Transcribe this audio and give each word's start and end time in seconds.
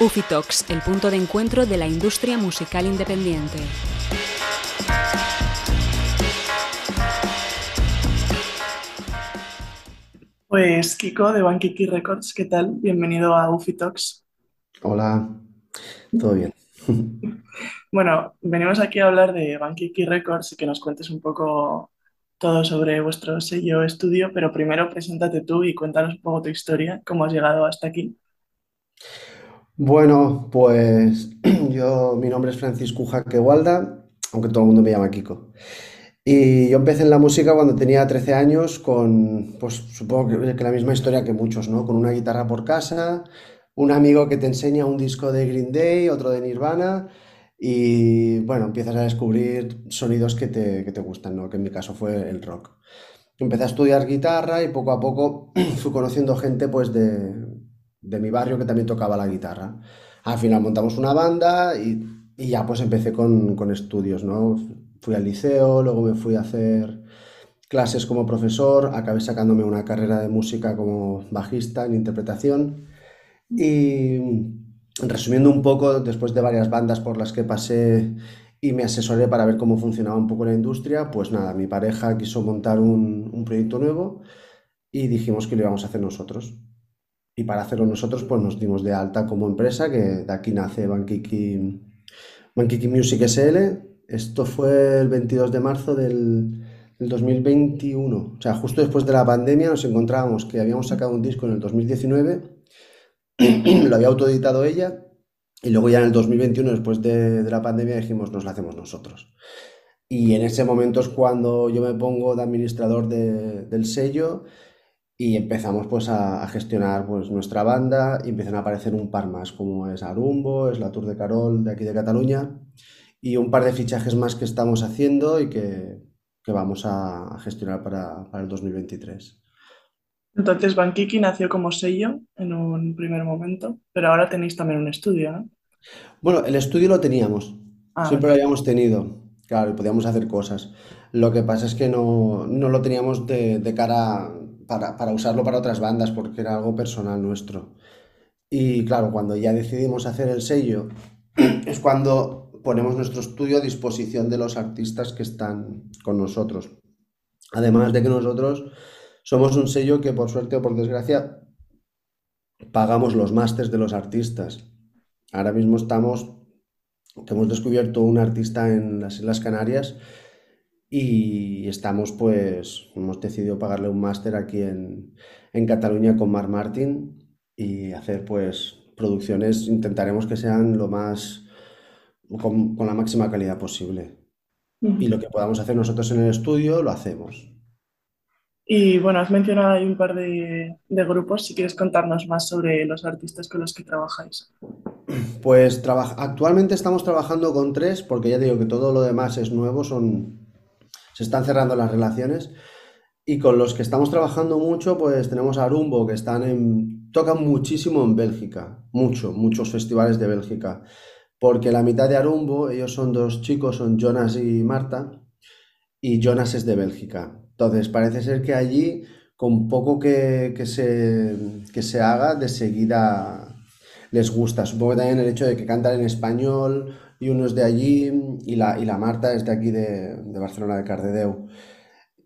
Ufitox, 0.00 0.70
el 0.70 0.80
punto 0.80 1.10
de 1.10 1.16
encuentro 1.16 1.66
de 1.66 1.76
la 1.76 1.88
industria 1.88 2.38
musical 2.38 2.86
independiente. 2.86 3.58
Pues 10.46 10.96
Kiko 10.96 11.32
de 11.32 11.42
Bankiki 11.42 11.86
Records, 11.86 12.32
¿qué 12.32 12.44
tal? 12.44 12.74
Bienvenido 12.76 13.34
a 13.34 13.50
Ufitox. 13.50 14.24
Hola, 14.82 15.28
todo 16.18 16.34
bien. 16.34 16.54
Bueno, 17.90 18.34
venimos 18.42 18.80
aquí 18.80 18.98
a 18.98 19.06
hablar 19.06 19.32
de 19.32 19.56
Bankiki 19.56 20.04
Records 20.04 20.52
y 20.52 20.56
que 20.56 20.66
nos 20.66 20.78
cuentes 20.78 21.08
un 21.08 21.22
poco 21.22 21.90
todo 22.36 22.62
sobre 22.62 23.00
vuestro 23.00 23.40
sello 23.40 23.82
estudio, 23.82 24.30
pero 24.32 24.52
primero 24.52 24.90
preséntate 24.90 25.40
tú 25.40 25.64
y 25.64 25.74
cuéntanos 25.74 26.16
un 26.16 26.20
poco 26.20 26.42
tu 26.42 26.48
historia, 26.50 27.00
cómo 27.04 27.24
has 27.24 27.32
llegado 27.32 27.64
hasta 27.64 27.86
aquí. 27.86 28.14
Bueno, 29.78 30.48
pues 30.50 31.30
yo, 31.70 32.18
mi 32.20 32.28
nombre 32.28 32.50
es 32.50 32.58
Francisco 32.58 33.06
Jaquewalda, 33.06 34.04
aunque 34.32 34.48
todo 34.48 34.64
el 34.64 34.66
mundo 34.66 34.82
me 34.82 34.90
llama 34.90 35.08
Kiko. 35.08 35.52
Y 36.24 36.68
yo 36.68 36.78
empecé 36.78 37.04
en 37.04 37.10
la 37.10 37.18
música 37.18 37.54
cuando 37.54 37.76
tenía 37.76 38.04
13 38.04 38.34
años 38.34 38.80
con, 38.80 39.56
pues 39.60 39.74
supongo 39.74 40.30
que, 40.30 40.56
que 40.56 40.64
la 40.64 40.72
misma 40.72 40.94
historia 40.94 41.22
que 41.22 41.32
muchos, 41.32 41.68
¿no? 41.68 41.86
Con 41.86 41.94
una 41.94 42.10
guitarra 42.10 42.48
por 42.48 42.64
casa, 42.64 43.22
un 43.76 43.92
amigo 43.92 44.28
que 44.28 44.36
te 44.36 44.46
enseña 44.46 44.84
un 44.84 44.98
disco 44.98 45.30
de 45.30 45.46
Green 45.46 45.70
Day, 45.70 46.08
otro 46.08 46.30
de 46.30 46.40
Nirvana, 46.40 47.08
y 47.56 48.40
bueno, 48.40 48.66
empiezas 48.66 48.96
a 48.96 49.02
descubrir 49.02 49.84
sonidos 49.90 50.34
que 50.34 50.48
te, 50.48 50.84
que 50.84 50.90
te 50.92 51.00
gustan, 51.00 51.36
¿no? 51.36 51.48
Que 51.48 51.56
en 51.56 51.62
mi 51.62 51.70
caso 51.70 51.94
fue 51.94 52.28
el 52.28 52.42
rock. 52.42 52.72
Empecé 53.38 53.62
a 53.62 53.66
estudiar 53.66 54.08
guitarra 54.08 54.64
y 54.64 54.68
poco 54.70 54.90
a 54.90 54.98
poco 54.98 55.52
fui 55.76 55.92
conociendo 55.92 56.34
gente 56.36 56.66
pues 56.66 56.92
de, 56.92 57.32
de 58.00 58.20
mi 58.20 58.30
barrio 58.30 58.58
que 58.58 58.64
también 58.64 58.86
tocaba 58.86 59.16
la 59.16 59.26
guitarra. 59.28 59.76
Al 60.24 60.38
final 60.38 60.62
montamos 60.62 60.98
una 60.98 61.12
banda 61.12 61.76
y, 61.78 62.04
y 62.36 62.48
ya 62.48 62.66
pues 62.66 62.80
empecé 62.80 63.12
con, 63.12 63.56
con 63.56 63.70
estudios, 63.70 64.24
¿no? 64.24 64.56
Fui 65.00 65.14
al 65.14 65.24
liceo, 65.24 65.82
luego 65.82 66.02
me 66.02 66.14
fui 66.14 66.34
a 66.36 66.40
hacer 66.40 67.02
clases 67.68 68.06
como 68.06 68.26
profesor, 68.26 68.92
acabé 68.94 69.20
sacándome 69.20 69.64
una 69.64 69.84
carrera 69.84 70.20
de 70.20 70.28
música 70.28 70.76
como 70.76 71.24
bajista 71.30 71.86
en 71.86 71.94
interpretación 71.94 72.86
y 73.50 74.18
resumiendo 75.02 75.50
un 75.50 75.62
poco, 75.62 76.00
después 76.00 76.34
de 76.34 76.40
varias 76.40 76.70
bandas 76.70 77.00
por 77.00 77.16
las 77.18 77.32
que 77.32 77.44
pasé 77.44 78.14
y 78.60 78.72
me 78.72 78.82
asesoré 78.84 79.28
para 79.28 79.46
ver 79.46 79.56
cómo 79.56 79.78
funcionaba 79.78 80.16
un 80.16 80.26
poco 80.26 80.44
la 80.44 80.54
industria, 80.54 81.10
pues 81.10 81.30
nada, 81.30 81.54
mi 81.54 81.66
pareja 81.66 82.18
quiso 82.18 82.42
montar 82.42 82.80
un, 82.80 83.30
un 83.32 83.44
proyecto 83.44 83.78
nuevo 83.78 84.22
y 84.92 85.08
dijimos 85.08 85.46
que 85.48 85.56
lo 85.56 85.62
íbamos 85.62 85.84
a 85.84 85.88
hacer 85.88 86.00
nosotros. 86.00 86.58
Y 87.38 87.44
para 87.44 87.62
hacerlo 87.62 87.86
nosotros, 87.86 88.24
pues 88.24 88.42
nos 88.42 88.58
dimos 88.58 88.82
de 88.82 88.92
alta 88.92 89.24
como 89.24 89.46
empresa, 89.46 89.88
que 89.92 90.00
de 90.26 90.32
aquí 90.32 90.50
nace 90.50 90.88
Bankiki, 90.88 91.80
Bankiki 92.56 92.88
Music 92.88 93.22
SL. 93.22 93.56
Esto 94.08 94.44
fue 94.44 94.98
el 95.02 95.08
22 95.08 95.52
de 95.52 95.60
marzo 95.60 95.94
del, 95.94 96.64
del 96.98 97.08
2021. 97.08 98.16
O 98.38 98.42
sea, 98.42 98.54
justo 98.54 98.80
después 98.80 99.06
de 99.06 99.12
la 99.12 99.24
pandemia 99.24 99.70
nos 99.70 99.84
encontrábamos 99.84 100.46
que 100.46 100.58
habíamos 100.58 100.88
sacado 100.88 101.12
un 101.12 101.22
disco 101.22 101.46
en 101.46 101.52
el 101.52 101.60
2019, 101.60 102.40
lo 103.88 103.94
había 103.94 104.08
autoeditado 104.08 104.64
ella, 104.64 105.06
y 105.62 105.70
luego 105.70 105.90
ya 105.90 106.00
en 106.00 106.06
el 106.06 106.12
2021, 106.12 106.72
después 106.72 107.00
de, 107.02 107.44
de 107.44 107.50
la 107.52 107.62
pandemia, 107.62 107.98
dijimos, 107.98 108.32
nos 108.32 108.42
lo 108.42 108.50
hacemos 108.50 108.74
nosotros. 108.74 109.32
Y 110.08 110.34
en 110.34 110.42
ese 110.42 110.64
momento 110.64 110.98
es 110.98 111.08
cuando 111.08 111.70
yo 111.70 111.82
me 111.82 111.94
pongo 111.94 112.34
de 112.34 112.42
administrador 112.42 113.08
de- 113.08 113.66
del 113.66 113.84
sello 113.84 114.42
y 115.18 115.36
empezamos 115.36 115.88
pues 115.88 116.08
a, 116.08 116.42
a 116.44 116.48
gestionar 116.48 117.06
pues 117.06 117.30
nuestra 117.30 117.64
banda 117.64 118.20
y 118.24 118.30
empiezan 118.30 118.54
a 118.56 118.60
aparecer 118.60 118.94
un 118.94 119.10
par 119.10 119.28
más 119.28 119.52
como 119.52 119.90
es 119.90 120.02
Arumbo, 120.02 120.70
es 120.70 120.78
la 120.80 120.92
Tour 120.92 121.06
de 121.06 121.16
Carol 121.16 121.64
de 121.64 121.72
aquí 121.72 121.84
de 121.84 121.94
Cataluña 121.94 122.58
y 123.20 123.36
un 123.36 123.50
par 123.50 123.64
de 123.64 123.72
fichajes 123.72 124.14
más 124.14 124.36
que 124.36 124.44
estamos 124.44 124.82
haciendo 124.84 125.40
y 125.40 125.50
que, 125.50 126.00
que 126.44 126.52
vamos 126.52 126.86
a, 126.86 127.34
a 127.34 127.40
gestionar 127.40 127.82
para, 127.82 128.30
para 128.30 128.44
el 128.44 128.48
2023. 128.48 129.42
Entonces, 130.36 130.76
Bankiki 130.76 131.18
nació 131.18 131.48
como 131.48 131.72
sello 131.72 132.20
en 132.36 132.52
un 132.52 132.94
primer 132.94 133.24
momento, 133.24 133.80
pero 133.92 134.08
ahora 134.08 134.28
tenéis 134.28 134.56
también 134.56 134.80
un 134.80 134.88
estudio, 134.88 135.32
¿no? 135.32 135.50
Bueno, 136.20 136.44
el 136.44 136.54
estudio 136.54 136.88
lo 136.88 137.00
teníamos, 137.00 137.54
Ah, 137.94 138.06
siempre 138.06 138.28
lo 138.28 138.34
habíamos 138.34 138.62
tenido, 138.62 139.16
claro, 139.48 139.70
y 139.70 139.74
podíamos 139.74 140.06
hacer 140.06 140.28
cosas. 140.28 140.70
Lo 141.10 141.32
que 141.32 141.42
pasa 141.42 141.66
es 141.66 141.74
que 141.74 141.88
no, 141.88 142.46
no 142.46 142.68
lo 142.68 142.82
teníamos 142.82 143.26
de, 143.26 143.58
de 143.58 143.74
cara 143.74 144.32
para, 144.68 144.96
para 144.96 145.12
usarlo 145.12 145.42
para 145.42 145.58
otras 145.58 145.80
bandas 145.80 146.12
porque 146.12 146.42
era 146.42 146.54
algo 146.54 146.76
personal 146.76 147.20
nuestro. 147.20 147.74
Y 148.50 148.84
claro, 148.84 149.10
cuando 149.10 149.34
ya 149.34 149.52
decidimos 149.52 150.06
hacer 150.06 150.28
el 150.28 150.42
sello, 150.42 150.88
es 151.66 151.80
cuando 151.80 152.52
ponemos 152.62 152.94
nuestro 152.94 153.20
estudio 153.20 153.58
a 153.58 153.62
disposición 153.62 154.28
de 154.28 154.38
los 154.38 154.56
artistas 154.56 155.12
que 155.12 155.22
están 155.22 155.90
con 156.04 156.18
nosotros. 156.18 156.70
Además 157.52 157.92
de 157.92 158.02
que 158.02 158.08
nosotros 158.08 158.64
somos 159.22 159.56
un 159.56 159.68
sello 159.68 160.00
que 160.00 160.12
por 160.12 160.30
suerte 160.30 160.56
o 160.56 160.62
por 160.62 160.76
desgracia 160.76 161.40
pagamos 162.72 163.14
los 163.14 163.32
másters 163.32 163.70
de 163.70 163.78
los 163.78 163.92
artistas. 163.92 164.64
Ahora 165.32 165.52
mismo 165.52 165.76
estamos, 165.76 166.30
que 167.14 167.34
hemos 167.34 167.48
descubierto 167.48 168.02
un 168.02 168.18
artista 168.18 168.72
en 168.72 169.00
las 169.00 169.16
Islas 169.16 169.40
Canarias 169.40 169.96
y 170.90 171.68
estamos 171.68 172.12
pues, 172.12 172.90
hemos 172.94 173.20
decidido 173.20 173.58
pagarle 173.58 173.88
un 173.88 174.00
máster 174.00 174.36
aquí 174.36 174.62
en, 174.62 175.14
en 175.52 175.66
Cataluña 175.66 176.16
con 176.16 176.30
Marc 176.30 176.48
Martin 176.48 177.18
y 177.56 177.92
hacer 177.92 178.24
pues 178.24 178.78
producciones, 178.96 179.68
intentaremos 179.68 180.26
que 180.26 180.36
sean 180.36 180.76
lo 180.76 180.88
más, 180.88 181.46
con, 182.40 182.76
con 182.76 182.86
la 182.86 182.94
máxima 182.94 183.30
calidad 183.30 183.58
posible. 183.58 184.16
Y 184.80 185.08
lo 185.08 185.18
que 185.18 185.28
podamos 185.28 185.58
hacer 185.58 185.74
nosotros 185.74 186.08
en 186.12 186.20
el 186.20 186.30
estudio, 186.30 186.82
lo 186.82 186.90
hacemos. 186.90 187.52
Y 188.64 188.98
bueno, 188.98 189.18
has 189.18 189.30
mencionado 189.30 189.70
ahí 189.70 189.84
un 189.84 189.96
par 189.96 190.14
de, 190.14 190.76
de 190.88 191.04
grupos, 191.04 191.46
si 191.46 191.54
quieres 191.54 191.74
contarnos 191.74 192.28
más 192.28 192.48
sobre 192.48 192.84
los 192.84 193.04
artistas 193.04 193.48
con 193.48 193.62
los 193.62 193.72
que 193.72 193.82
trabajáis. 193.82 194.52
Pues 195.42 195.82
actualmente 195.86 196.74
estamos 196.74 197.04
trabajando 197.04 197.52
con 197.52 197.72
tres, 197.72 198.02
porque 198.02 198.30
ya 198.30 198.38
digo 198.38 198.58
que 198.58 198.66
todo 198.66 198.92
lo 198.92 199.02
demás 199.02 199.38
es 199.38 199.50
nuevo, 199.50 199.84
son, 199.84 200.48
se 201.14 201.24
están 201.24 201.44
cerrando 201.44 201.76
las 201.76 201.90
relaciones. 201.90 202.50
Y 203.24 203.38
con 203.38 203.58
los 203.58 203.74
que 203.74 203.82
estamos 203.82 204.10
trabajando 204.10 204.58
mucho, 204.58 204.96
pues 204.96 205.28
tenemos 205.28 205.58
a 205.58 205.64
Arumbo, 205.64 206.06
que 206.06 206.14
están 206.14 206.44
en, 206.44 207.10
tocan 207.12 207.44
muchísimo 207.44 208.02
en 208.02 208.16
Bélgica, 208.16 208.82
mucho, 208.92 209.32
muchos 209.32 209.70
festivales 209.70 210.18
de 210.18 210.28
Bélgica. 210.28 210.82
Porque 211.38 211.70
la 211.70 211.82
mitad 211.82 212.08
de 212.08 212.16
Arumbo, 212.16 212.70
ellos 212.70 212.94
son 212.94 213.12
dos 213.12 213.42
chicos, 213.42 213.76
son 213.76 213.98
Jonas 213.98 214.36
y 214.36 214.62
Marta, 214.64 215.22
y 216.00 216.20
Jonas 216.20 216.54
es 216.54 216.64
de 216.64 216.76
Bélgica. 216.76 217.38
Entonces, 217.50 217.88
parece 217.88 218.22
ser 218.22 218.42
que 218.42 218.54
allí, 218.54 219.04
con 219.36 219.68
poco 219.68 219.98
que, 219.98 220.54
que 220.56 220.64
se, 220.64 221.36
que 221.72 221.82
se 221.82 222.00
haga, 222.00 222.34
de 222.34 222.48
seguida 222.48 223.47
les 224.10 224.30
gusta. 224.30 224.66
Supongo 224.66 224.92
que 224.92 224.98
también 224.98 225.18
el 225.18 225.28
hecho 225.28 225.46
de 225.46 225.56
que 225.56 225.66
cantan 225.66 226.00
en 226.00 226.06
español 226.06 226.94
y 227.20 227.30
uno 227.30 227.46
es 227.46 227.54
de 227.54 227.64
allí 227.64 228.12
y 228.46 228.56
la, 228.56 228.78
y 228.78 228.84
la 228.84 228.98
Marta 228.98 229.32
es 229.32 229.44
de 229.44 229.52
aquí 229.52 229.70
de, 229.70 230.16
de 230.22 230.38
Barcelona, 230.38 230.76
de 230.76 230.84
Cardedeu. 230.84 231.46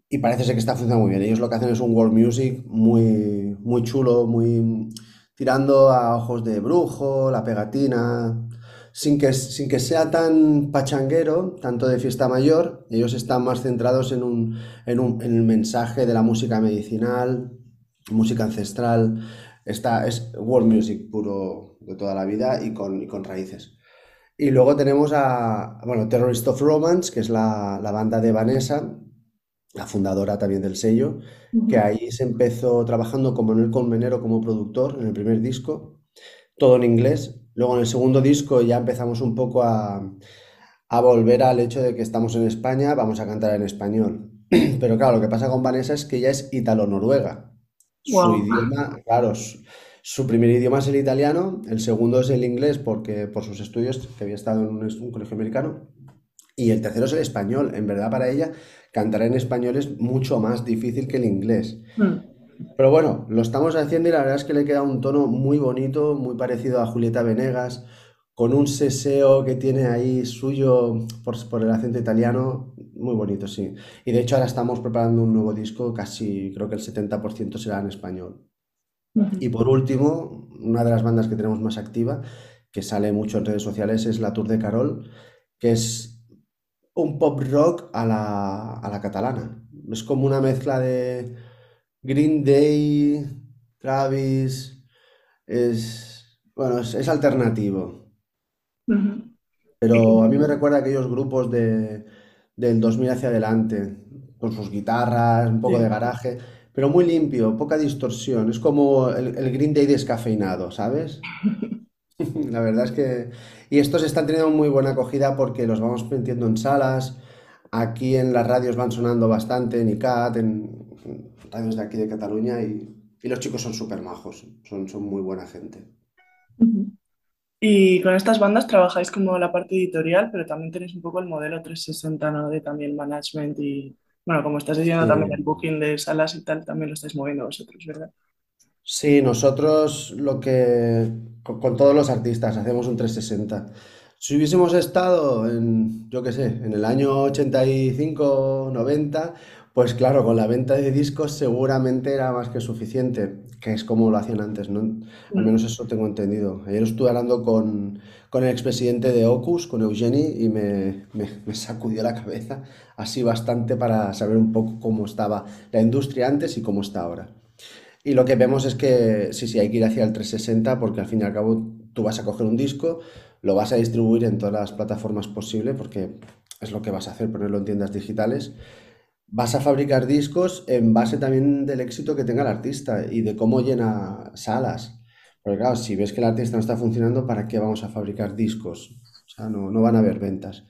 Y 0.09 0.19
parece 0.19 0.45
ser 0.45 0.55
que 0.55 0.61
está 0.61 0.75
funcionando 0.75 1.07
muy 1.07 1.11
bien. 1.11 1.23
Ellos 1.23 1.41
lo 1.41 1.49
que 1.49 1.57
hacen 1.57 1.71
es 1.71 1.81
un 1.81 1.95
world 1.95 2.13
music 2.13 2.63
muy, 2.67 3.57
muy 3.61 3.83
chulo, 3.83 4.27
muy 4.27 4.91
tirando 5.35 5.91
a 5.91 6.15
ojos 6.17 6.45
de 6.45 6.61
brujo, 6.61 7.31
la 7.31 7.43
pegatina, 7.43 8.47
sin 8.93 9.19
que, 9.19 9.33
sin 9.33 9.69
que 9.69 9.81
sea 9.81 10.11
tan 10.11 10.71
pachanguero, 10.71 11.57
tanto 11.61 11.89
de 11.89 11.99
fiesta 11.99 12.29
mayor. 12.29 12.87
Ellos 12.91 13.15
están 13.15 13.43
más 13.43 13.63
centrados 13.63 14.13
en 14.13 14.23
un, 14.23 14.59
en 14.85 15.01
un, 15.01 15.23
en 15.23 15.35
el 15.35 15.43
mensaje 15.43 16.05
de 16.05 16.13
la 16.13 16.23
música 16.23 16.61
medicinal, 16.61 17.51
música 18.11 18.45
ancestral. 18.45 19.21
Está, 19.65 20.07
es 20.07 20.31
world 20.37 20.71
music 20.71 21.11
puro 21.11 21.72
de 21.87 21.97
toda 21.97 22.15
la 22.15 22.25
vida 22.25 22.63
y 22.65 22.75
con, 22.75 23.03
y 23.03 23.07
con 23.07 23.25
raíces. 23.25 23.77
Y 24.37 24.51
luego 24.51 24.77
tenemos 24.77 25.13
a, 25.15 25.81
bueno, 25.87 26.09
Terrorist 26.09 26.47
of 26.49 26.61
Romance, 26.61 27.13
que 27.13 27.21
es 27.21 27.31
la, 27.31 27.81
la 27.83 27.93
banda 27.93 28.21
de 28.21 28.33
Vanessa, 28.33 28.99
la 29.75 29.87
fundadora 29.87 30.39
también 30.39 30.63
del 30.63 30.77
sello, 30.77 31.21
que 31.69 31.79
ahí 31.79 32.11
se 32.11 32.25
empezó 32.25 32.85
trabajando 32.85 33.35
con 33.35 33.47
Manuel 33.47 33.71
Colmenero 33.71 34.21
como 34.21 34.41
productor 34.41 34.99
en 35.01 35.07
el 35.09 35.13
primer 35.13 35.41
disco, 35.41 36.01
todo 36.59 36.77
en 36.77 36.85
inglés. 36.85 37.41
Luego 37.55 37.75
en 37.75 37.81
el 37.81 37.87
segundo 37.87 38.21
disco 38.23 38.63
ya 38.63 38.79
empezamos 38.79 39.21
un 39.21 39.35
poco 39.35 39.63
a, 39.63 40.03
a 40.89 41.01
volver 41.01 41.43
al 41.43 41.61
hecho 41.61 41.83
de 41.83 41.95
que 41.95 42.03
estamos 42.03 42.35
en 42.37 42.47
España, 42.47 42.95
vamos 42.95 43.21
a 43.21 43.27
cantar 43.27 43.55
en 43.55 43.63
español. 43.63 44.31
Pero 44.81 44.97
claro, 44.99 45.17
lo 45.17 45.23
que 45.23 45.29
pasa 45.29 45.49
con 45.49 45.63
Vanessa 45.63 45.95
es 45.95 46.05
que 46.05 46.19
ella 46.19 46.31
es 46.31 46.49
ítalo-noruega. 46.53 47.53
Su 48.03 48.35
idioma, 48.37 49.01
claro, 49.05 49.33
su, 50.03 50.27
primer 50.27 50.51
idioma 50.51 50.81
es 50.81 50.89
el 50.89 50.97
italiano, 50.97 51.63
el 51.69 51.81
segundo 51.81 52.21
es 52.21 52.31
el 52.31 52.45
inglés 52.45 52.79
porque 52.79 53.29
por 53.29 53.45
sus 53.45 53.61
estudios, 53.61 54.07
que 54.19 54.25
había 54.25 54.35
estado 54.35 54.63
en 54.63 54.69
un, 54.69 54.83
un 54.83 55.13
colegio 55.13 55.37
americano, 55.37 55.89
y 56.57 56.71
el 56.71 56.83
tercero 56.83 57.07
es 57.07 57.13
el 57.13 57.21
español. 57.21 57.73
En 57.75 57.87
verdad, 57.87 58.11
para 58.11 58.29
ella, 58.29 58.53
cantar 58.93 59.23
en 59.23 59.35
español 59.35 59.77
es 59.77 59.99
mucho 59.99 60.39
más 60.41 60.65
difícil 60.65 61.09
que 61.09 61.17
el 61.17 61.25
inglés. 61.25 61.81
Mm. 61.97 62.33
Pero 62.77 62.91
bueno, 62.91 63.27
lo 63.29 63.43
estamos 63.43 63.75
haciendo 63.75 64.09
y 64.09 64.13
la 64.13 64.19
verdad 64.19 64.37
es 64.37 64.45
que 64.45 64.55
le 64.55 64.65
queda 64.65 64.83
un 64.83 65.01
tono 65.01 65.27
muy 65.27 65.59
bonito, 65.59 66.15
muy 66.15 66.37
parecido 66.37 66.81
a 66.81 66.87
Julieta 66.87 67.23
Venegas, 67.23 67.87
con 68.35 68.55
un 68.55 68.67
seseo 68.67 69.45
que 69.45 69.57
tiene 69.57 69.87
ahí 69.87 70.25
suyo 70.25 71.07
por, 71.25 71.37
por 71.49 71.63
el 71.63 71.71
acento 71.71 71.99
italiano, 71.99 72.75
muy 72.95 73.15
bonito, 73.15 73.47
sí. 73.49 73.75
Y 74.05 74.13
de 74.13 74.21
hecho 74.21 74.37
ahora 74.37 74.47
estamos 74.47 74.81
preparando 74.81 75.23
un 75.23 75.33
nuevo 75.33 75.55
disco, 75.55 75.93
casi 75.93 76.53
creo 76.55 76.69
que 76.69 76.77
el 76.77 76.81
70% 76.81 77.59
será 77.59 77.81
en 77.81 77.89
español. 77.89 78.52
Y 79.41 79.49
por 79.51 79.69
último, 79.69 80.49
una 80.61 80.85
de 80.85 80.91
las 80.91 81.03
bandas 81.03 81.29
que 81.29 81.37
tenemos 81.37 81.61
más 81.61 81.77
activa, 81.77 82.23
que 82.71 82.83
sale 82.83 83.13
mucho 83.13 83.39
en 83.39 83.45
redes 83.45 83.63
sociales, 83.63 84.07
es 84.07 84.21
la 84.21 84.33
Tour 84.33 84.49
de 84.49 84.59
Carol, 84.59 85.11
que 85.59 85.73
es 85.73 86.27
un 86.95 87.19
pop 87.19 87.41
rock 87.51 87.91
a 87.93 88.07
la, 88.07 88.75
a 88.75 88.91
la 88.91 89.01
catalana. 89.01 89.63
Es 89.91 90.03
como 90.03 90.27
una 90.27 90.41
mezcla 90.41 90.79
de 90.79 91.37
Green 92.03 92.45
Day, 92.45 93.25
Travis, 93.79 94.83
es, 95.47 96.41
bueno, 96.55 96.79
es, 96.79 96.95
es 96.95 97.09
alternativo. 97.09 98.11
Pero 99.79 100.23
a 100.23 100.29
mí 100.29 100.39
me 100.39 100.47
recuerda 100.47 100.79
a 100.79 100.81
aquellos 100.81 101.09
grupos 101.11 101.51
de, 101.51 102.05
del 102.57 102.81
2000 102.81 103.11
hacia 103.11 103.29
adelante, 103.29 103.99
con 104.39 104.53
sus 104.53 104.71
guitarras, 104.71 105.51
un 105.51 105.61
poco 105.61 105.79
de 105.79 105.89
garaje, 105.89 106.39
pero 106.73 106.89
muy 106.89 107.05
limpio, 107.07 107.57
poca 107.57 107.77
distorsión. 107.77 108.51
Es 108.51 108.59
como 108.59 109.11
el, 109.11 109.37
el 109.37 109.53
Green 109.53 109.75
Day 109.75 109.87
descafeinado, 109.87 110.71
¿sabes? 110.71 111.21
La 112.51 112.61
verdad 112.61 112.85
es 112.85 112.93
que... 112.93 113.31
Y 113.71 113.79
estos 113.79 114.03
están 114.05 114.27
teniendo 114.27 114.51
muy 114.51 114.69
buena 114.69 114.91
acogida 114.91 115.37
porque 115.37 115.67
los 115.67 115.81
vamos 115.81 116.11
metiendo 116.11 116.47
en 116.47 116.57
salas, 116.57 117.19
aquí 117.71 118.17
en 118.17 118.33
las 118.33 118.47
radios 118.47 118.77
van 118.77 118.93
sonando 118.93 119.29
bastante, 119.29 119.81
en 119.81 119.89
ICAT, 119.89 120.37
en, 120.37 120.83
radios 121.51 121.77
de 121.77 121.83
aquí 121.83 121.97
de 121.97 122.09
Cataluña 122.09 122.61
y, 122.63 122.95
y 123.23 123.29
los 123.29 123.41
chicos 123.41 123.63
son 123.63 123.75
súper 123.75 124.03
majos, 124.03 124.47
son, 124.65 124.89
son 124.89 125.03
muy 125.05 125.23
buena 125.23 125.47
gente. 125.47 125.85
Y 127.61 128.03
con 128.03 128.15
estas 128.15 128.39
bandas 128.39 128.67
trabajáis 128.67 129.11
como 129.11 129.39
la 129.39 129.53
parte 129.53 129.77
editorial, 129.77 130.31
pero 130.33 130.45
también 130.45 130.73
tenéis 130.73 130.95
un 130.97 131.03
poco 131.03 131.21
el 131.21 131.27
modelo 131.27 131.63
360, 131.63 132.31
¿no? 132.31 132.49
De 132.49 132.61
también 132.61 132.97
management 132.97 133.59
y, 133.61 133.97
bueno, 134.25 134.43
como 134.43 134.59
estás 134.59 134.79
diciendo, 134.79 135.07
también 135.07 135.33
el 135.33 135.43
Sí. 135.43 135.45
booking 135.45 135.81
de 135.81 135.99
salas 135.99 136.35
y 136.35 136.45
tal, 136.45 136.65
también 136.65 136.91
lo 136.91 136.95
estáis 136.95 137.17
moviendo 137.17 137.45
vosotros, 137.47 137.85
¿verdad? 137.87 138.13
Sí, 138.85 139.23
nosotros 139.23 140.11
lo 140.17 140.41
que 140.41 141.11
con, 141.43 141.61
con 141.61 141.77
todos 141.77 141.95
los 141.95 142.11
artistas 142.11 142.57
hacemos 142.57 142.87
un 142.89 142.97
360. 142.97 143.67
Si 144.19 144.37
hubiésemos 144.37 144.75
estado 144.75 145.49
en, 145.51 146.09
yo 146.11 146.23
qué 146.23 146.33
sé, 146.33 146.47
en 146.47 146.73
el 146.73 146.85
año 146.85 147.23
85, 147.23 148.71
90, 148.73 149.35
pues 149.75 149.95
claro, 149.95 150.25
con 150.25 150.37
la 150.37 150.47
venta 150.47 150.75
de 150.75 150.91
discos 150.93 151.33
seguramente 151.33 152.13
era 152.13 152.33
más 152.33 152.51
que 152.51 152.61
suficiente, 152.61 153.37
que 153.61 153.73
es 153.73 153.85
como 153.85 154.11
lo 154.11 154.19
hacían 154.19 154.41
antes, 154.41 154.69
¿no? 154.69 154.81
Al 155.35 155.45
Mm. 155.45 155.45
menos 155.45 155.65
eso 155.65 155.87
tengo 155.87 156.07
entendido. 156.07 156.63
Ayer 156.67 156.83
estuve 156.83 157.09
hablando 157.09 157.43
con, 157.43 157.99
con 158.29 158.45
el 158.45 158.51
expresidente 158.51 159.13
de 159.13 159.27
Ocus, 159.27 159.67
con 159.67 159.81
Eugeni, 159.83 160.27
y 160.45 160.49
me, 160.51 161.07
me, 161.15 161.27
me 161.47 161.55
sacudió 161.55 162.03
la 162.03 162.15
cabeza 162.15 162.65
así 162.97 163.23
bastante 163.23 163.77
para 163.77 164.13
saber 164.15 164.37
un 164.37 164.53
poco 164.53 164.79
cómo 164.79 165.07
estaba 165.07 165.47
la 165.73 165.81
industria 165.81 166.29
antes 166.29 166.59
y 166.59 166.63
cómo 166.63 166.83
está 166.83 167.01
ahora. 167.03 167.31
Y 168.05 168.15
lo 168.15 168.25
que 168.25 168.37
vemos 168.37 168.65
es 168.65 168.75
que 168.75 169.29
sí, 169.33 169.47
sí, 169.47 169.59
hay 169.59 169.71
que 169.71 169.79
ir 169.79 169.85
hacia 169.85 170.05
el 170.05 170.13
360 170.13 170.79
porque 170.81 171.01
al 171.01 171.07
fin 171.07 171.21
y 171.21 171.25
al 171.25 171.33
cabo 171.33 171.73
tú 171.95 172.03
vas 172.03 172.19
a 172.19 172.25
coger 172.25 172.47
un 172.47 172.57
disco, 172.57 173.01
lo 173.43 173.55
vas 173.55 173.73
a 173.73 173.77
distribuir 173.77 174.25
en 174.25 174.39
todas 174.39 174.53
las 174.55 174.73
plataformas 174.73 175.29
posibles 175.29 175.75
porque 175.77 176.11
es 176.61 176.73
lo 176.73 176.83
que 176.83 176.91
vas 176.91 177.09
a 177.09 177.13
hacer, 177.13 177.31
ponerlo 177.31 177.59
en 177.59 177.65
tiendas 177.65 177.93
digitales. 177.93 178.53
Vas 179.35 179.55
a 179.55 179.61
fabricar 179.61 180.07
discos 180.07 180.65
en 180.69 180.93
base 180.93 181.17
también 181.17 181.65
del 181.65 181.81
éxito 181.81 182.15
que 182.15 182.25
tenga 182.25 182.43
el 182.43 182.49
artista 182.49 183.07
y 183.11 183.23
de 183.23 183.35
cómo 183.35 183.61
llena 183.63 184.31
salas. 184.35 185.01
Porque 185.43 185.59
claro, 185.59 185.77
si 185.77 185.97
ves 185.97 186.13
que 186.13 186.21
el 186.21 186.27
artista 186.27 186.57
no 186.57 186.61
está 186.61 186.77
funcionando, 186.77 187.27
¿para 187.27 187.49
qué 187.49 187.59
vamos 187.59 187.83
a 187.83 187.89
fabricar 187.89 188.37
discos? 188.37 188.91
O 189.27 189.29
sea, 189.35 189.49
no, 189.49 189.71
no 189.71 189.81
van 189.81 189.97
a 189.97 190.01
haber 190.01 190.19
ventas. 190.19 190.65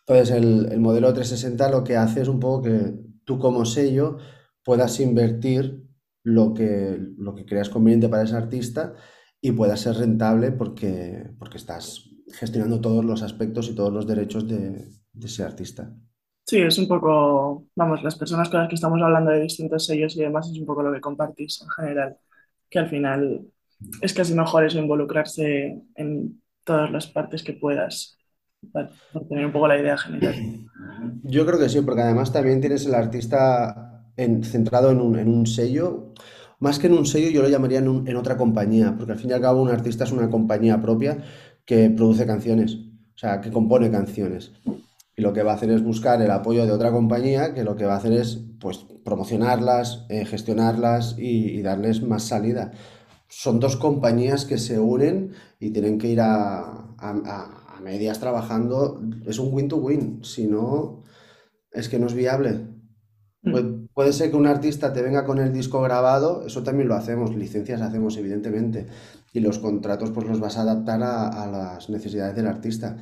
Entonces, 0.00 0.36
el, 0.36 0.72
el 0.72 0.80
modelo 0.80 1.14
360 1.14 1.70
lo 1.70 1.84
que 1.84 1.96
hace 1.96 2.22
es 2.22 2.28
un 2.28 2.40
poco 2.40 2.62
que 2.62 2.94
tú 3.24 3.38
como 3.38 3.64
sello 3.64 4.18
puedas 4.64 4.98
invertir 4.98 5.84
lo 6.24 6.52
que, 6.52 6.98
lo 7.16 7.34
que 7.34 7.46
creas 7.46 7.70
conveniente 7.70 8.08
para 8.08 8.24
ese 8.24 8.36
artista 8.36 8.94
y 9.40 9.52
pueda 9.52 9.76
ser 9.76 9.94
rentable 9.96 10.52
porque, 10.52 11.30
porque 11.38 11.58
estás 11.58 12.10
gestionando 12.32 12.80
todos 12.80 13.04
los 13.04 13.22
aspectos 13.22 13.68
y 13.68 13.74
todos 13.74 13.92
los 13.92 14.06
derechos 14.06 14.48
de, 14.48 14.90
de 15.12 15.26
ese 15.26 15.44
artista. 15.44 15.94
Sí, 16.50 16.58
es 16.60 16.78
un 16.78 16.88
poco, 16.88 17.66
vamos, 17.76 18.02
las 18.02 18.16
personas 18.16 18.48
con 18.48 18.58
las 18.60 18.68
que 18.68 18.74
estamos 18.74 19.00
hablando 19.00 19.30
de 19.30 19.40
distintos 19.42 19.86
sellos 19.86 20.16
y 20.16 20.20
demás 20.22 20.50
es 20.50 20.58
un 20.58 20.66
poco 20.66 20.82
lo 20.82 20.92
que 20.92 21.00
compartís 21.00 21.62
en 21.62 21.68
general, 21.70 22.16
que 22.68 22.80
al 22.80 22.88
final 22.88 23.46
es 24.02 24.12
casi 24.12 24.34
mejor 24.34 24.64
eso, 24.64 24.80
involucrarse 24.80 25.80
en 25.94 26.42
todas 26.64 26.90
las 26.90 27.06
partes 27.06 27.44
que 27.44 27.52
puedas, 27.52 28.18
para, 28.72 28.90
tener 29.28 29.46
un 29.46 29.52
poco 29.52 29.68
la 29.68 29.78
idea 29.78 29.96
general. 29.96 30.34
Yo 31.22 31.46
creo 31.46 31.58
que 31.60 31.68
sí, 31.68 31.80
porque 31.82 32.02
además 32.02 32.32
también 32.32 32.60
tienes 32.60 32.84
el 32.86 32.94
artista 32.96 34.04
en- 34.16 34.42
centrado 34.42 34.90
en 34.90 35.00
un, 35.00 35.18
en 35.20 35.28
un 35.28 35.46
sello. 35.46 36.14
Más 36.58 36.80
que 36.80 36.88
en 36.88 36.94
un 36.94 37.06
sello, 37.06 37.30
yo 37.30 37.42
lo 37.42 37.48
llamaría 37.48 37.78
en, 37.78 37.88
un- 37.88 38.08
en 38.08 38.16
otra 38.16 38.36
compañía, 38.36 38.94
porque 38.96 39.12
al 39.12 39.18
fin 39.18 39.30
y 39.30 39.34
al 39.34 39.40
cabo 39.40 39.62
un 39.62 39.70
artista 39.70 40.04
es 40.04 40.12
una 40.12 40.28
compañía 40.30 40.82
propia 40.82 41.18
que 41.64 41.90
produce 41.90 42.26
canciones, 42.26 42.74
o 43.14 43.18
sea, 43.18 43.40
que 43.40 43.52
compone 43.52 43.90
canciones. 43.90 44.52
Y 45.20 45.22
lo 45.22 45.32
que 45.34 45.42
va 45.42 45.52
a 45.52 45.54
hacer 45.56 45.70
es 45.70 45.82
buscar 45.84 46.22
el 46.22 46.30
apoyo 46.30 46.64
de 46.66 46.72
otra 46.72 46.90
compañía 46.92 47.52
que 47.54 47.64
lo 47.64 47.76
que 47.76 47.84
va 47.86 47.94
a 47.94 47.96
hacer 47.98 48.12
es, 48.14 48.40
pues, 48.58 48.78
promocionarlas, 49.04 50.06
eh, 50.08 50.24
gestionarlas 50.24 51.16
y, 51.18 51.50
y 51.58 51.62
darles 51.62 52.02
más 52.02 52.24
salida. 52.24 52.72
Son 53.28 53.60
dos 53.60 53.76
compañías 53.76 54.44
que 54.46 54.58
se 54.58 54.78
unen 54.80 55.32
y 55.60 55.70
tienen 55.72 55.98
que 55.98 56.08
ir 56.08 56.20
a, 56.20 56.60
a- 56.60 56.94
a- 56.98 57.76
a 57.76 57.80
medias 57.82 58.18
trabajando. 58.20 59.00
Es 59.26 59.38
un 59.38 59.52
win 59.54 59.68
to 59.68 59.76
win, 59.76 60.20
si 60.24 60.46
no, 60.46 61.04
es 61.72 61.88
que 61.88 61.98
no 61.98 62.06
es 62.08 62.14
viable. 62.14 62.66
Mm. 63.42 63.52
Pu- 63.54 63.76
Puede 63.94 64.12
ser 64.12 64.30
que 64.30 64.36
un 64.36 64.46
artista 64.46 64.92
te 64.92 65.02
venga 65.02 65.24
con 65.26 65.38
el 65.38 65.52
disco 65.52 65.82
grabado, 65.82 66.46
eso 66.46 66.62
también 66.62 66.88
lo 66.88 66.94
hacemos, 66.94 67.34
licencias 67.36 67.82
hacemos, 67.82 68.16
evidentemente, 68.16 68.86
y 69.32 69.40
los 69.40 69.58
contratos 69.58 70.10
pues 70.12 70.26
los 70.26 70.40
vas 70.40 70.56
a 70.56 70.62
adaptar 70.62 71.02
a, 71.02 71.28
a 71.28 71.46
las 71.50 71.90
necesidades 71.90 72.36
del 72.36 72.46
artista. 72.46 72.98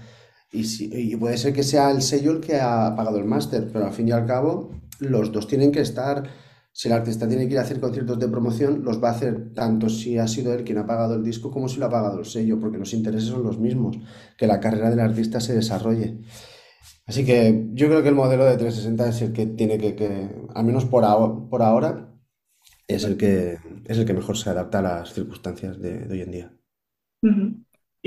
Y, 0.50 0.65
si- 0.65 1.17
puede 1.17 1.37
ser 1.37 1.53
que 1.53 1.62
sea 1.62 1.91
el 1.91 2.03
sello 2.03 2.33
el 2.33 2.41
que 2.41 2.56
ha 2.61 2.95
pagado 2.97 3.19
el 3.19 3.25
máster, 3.25 3.69
pero 3.73 3.87
al 3.87 3.93
fin 3.93 4.09
y 4.09 4.12
al 4.12 4.27
cabo 4.27 4.71
los 5.00 5.31
dos 5.33 5.47
tienen 5.47 5.71
que 5.73 5.81
estar, 5.81 6.25
si 6.73 6.89
el 6.89 6.95
artista 6.95 7.29
tiene 7.29 7.47
que 7.47 7.53
ir 7.55 7.59
a 7.59 7.62
hacer 7.62 7.81
conciertos 7.81 8.19
de 8.19 8.29
promoción, 8.29 8.83
los 8.85 9.03
va 9.03 9.09
a 9.11 9.12
hacer 9.12 9.52
tanto 9.55 9.88
si 9.88 10.17
ha 10.19 10.26
sido 10.28 10.52
él 10.55 10.64
quien 10.64 10.78
ha 10.78 10.87
pagado 10.87 11.14
el 11.14 11.25
disco 11.25 11.50
como 11.50 11.69
si 11.69 11.78
lo 11.78 11.87
ha 11.87 11.90
pagado 11.90 12.19
el 12.21 12.25
sello, 12.25 12.59
porque 12.61 12.78
los 12.78 12.95
intereses 12.95 13.28
son 13.28 13.43
los 13.43 13.59
mismos, 13.59 13.99
que 14.37 14.47
la 14.47 14.61
carrera 14.61 14.90
del 14.90 15.00
artista 15.00 15.40
se 15.40 15.55
desarrolle. 15.55 16.21
Así 17.07 17.25
que 17.25 17.69
yo 17.75 17.88
creo 17.88 18.02
que 18.02 18.09
el 18.11 18.14
modelo 18.14 18.45
de 18.45 18.57
360 18.57 19.09
es 19.09 19.23
el 19.23 19.33
que 19.33 19.47
tiene 19.47 19.78
que, 19.78 19.97
que, 19.97 20.31
al 20.55 20.64
menos 20.64 20.85
por 20.87 21.05
ahora, 21.05 22.14
es 22.88 23.05
el 23.05 23.17
que, 23.17 23.59
es 23.87 23.99
el 23.99 24.07
que 24.07 24.14
mejor 24.14 24.37
se 24.37 24.50
adapta 24.50 24.81
a 24.81 24.83
las 24.83 25.14
circunstancias 25.14 25.81
de, 25.81 26.07
hoy 26.11 26.23
en 26.23 26.31
día. 26.33 26.52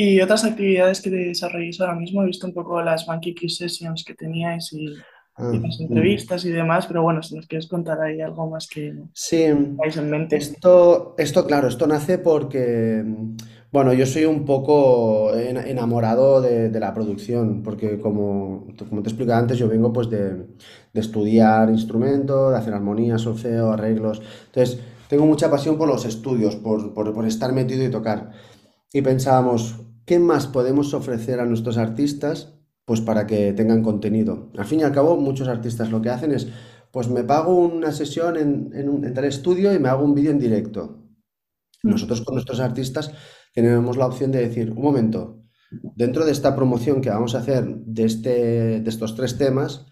Y 0.03 0.22
otras 0.22 0.43
actividades 0.46 1.01
que 1.01 1.10
desarrolléis 1.12 1.79
ahora 1.81 1.96
mismo, 1.96 2.24
he 2.24 2.27
visto 2.27 2.48
un 2.48 2.53
poco 2.53 2.81
las 2.81 3.05
Bankiki 3.05 3.50
Sessions 3.50 4.03
que 4.05 4.15
teníais 4.15 4.72
y, 4.74 5.05
y 5.50 5.60
Ah, 5.60 5.60
las 5.60 5.79
mm. 5.88 5.88
entrevistas 5.88 6.46
y 6.46 6.51
demás, 6.51 6.88
pero 6.88 7.03
bueno, 7.03 7.22
si 7.24 7.36
nos 7.36 7.48
quieres 7.48 7.67
contar 7.67 8.01
ahí 8.01 8.22
algo 8.22 8.50
más 8.50 8.67
que 8.67 8.93
Sí, 9.13 9.43
tengáis 9.77 9.98
en 9.98 10.10
mente. 10.10 10.38
esto, 10.38 11.15
esto, 11.17 11.46
claro, 11.46 11.67
esto 11.67 11.86
nace 11.88 12.17
porque, 12.17 13.03
bueno, 13.72 13.93
yo 13.93 14.05
soy 14.05 14.25
un 14.25 14.46
poco 14.46 15.36
en- 15.36 15.58
enamorado 15.58 16.41
de, 16.41 16.70
de 16.70 16.79
la 16.79 16.93
producción, 16.93 17.62
porque 17.63 18.00
como, 18.00 18.67
como 18.89 19.03
te 19.03 19.10
explicaba 19.10 19.39
antes, 19.39 19.58
yo 19.60 19.67
vengo 19.67 19.91
pues 19.93 20.10
de, 20.10 20.36
de 20.93 21.00
estudiar 21.01 21.70
instrumento, 21.70 22.50
de 22.51 22.58
hacer 22.58 22.74
armonías, 22.74 23.22
solfeo, 23.22 23.72
arreglos. 23.72 24.22
Entonces, 24.48 24.79
tengo 25.10 25.25
mucha 25.25 25.51
pasión 25.51 25.77
por 25.77 25.88
los 25.89 26.05
estudios, 26.05 26.55
por, 26.55 26.93
por, 26.93 27.13
por 27.13 27.25
estar 27.25 27.51
metido 27.53 27.84
y 27.86 27.91
tocar. 27.91 28.31
Y 28.93 29.01
pensábamos, 29.01 29.75
¿qué 30.05 30.20
más 30.20 30.48
podemos 30.48 30.93
ofrecer 30.93 31.39
a 31.39 31.46
nuestros 31.46 31.77
artistas? 31.77 32.55
Pues 32.86 33.01
para 33.01 33.27
que 33.27 33.53
tengan 33.53 33.84
contenido. 33.84 34.51
Al 34.58 34.65
fin 34.65 34.79
y 34.79 34.84
al 34.84 34.91
cabo, 34.91 35.17
muchos 35.17 35.48
artistas 35.48 35.91
lo 35.91 36.01
que 36.01 36.10
hacen 36.10 36.31
es, 36.31 36.48
pues 36.91 37.10
me 37.10 37.24
pago 37.24 37.55
una 37.55 37.91
sesión 37.91 38.38
en, 38.38 38.72
en 38.74 38.89
un, 38.89 39.05
en 39.05 39.13
tal 39.13 39.25
estudio 39.25 39.74
y 39.74 39.79
me 39.79 39.89
hago 39.89 40.03
un 40.03 40.13
vídeo 40.13 40.31
en 40.31 40.39
directo. 40.39 41.01
Mm. 41.84 41.89
Nosotros 41.89 42.22
con 42.22 42.36
nuestros 42.36 42.60
artistas 42.60 43.12
tenemos 43.53 43.98
la 43.98 44.08
opción 44.08 44.31
de 44.31 44.39
decir, 44.39 44.72
un 44.72 44.81
momento, 44.81 45.43
dentro 45.72 46.25
de 46.25 46.31
esta 46.31 46.55
promoción 46.55 47.01
que 47.01 47.10
vamos 47.10 47.36
a 47.36 47.39
hacer 47.39 47.65
de, 47.65 48.03
este, 48.03 48.81
de 48.81 48.89
estos 48.89 49.15
tres 49.15 49.38
temas, 49.38 49.86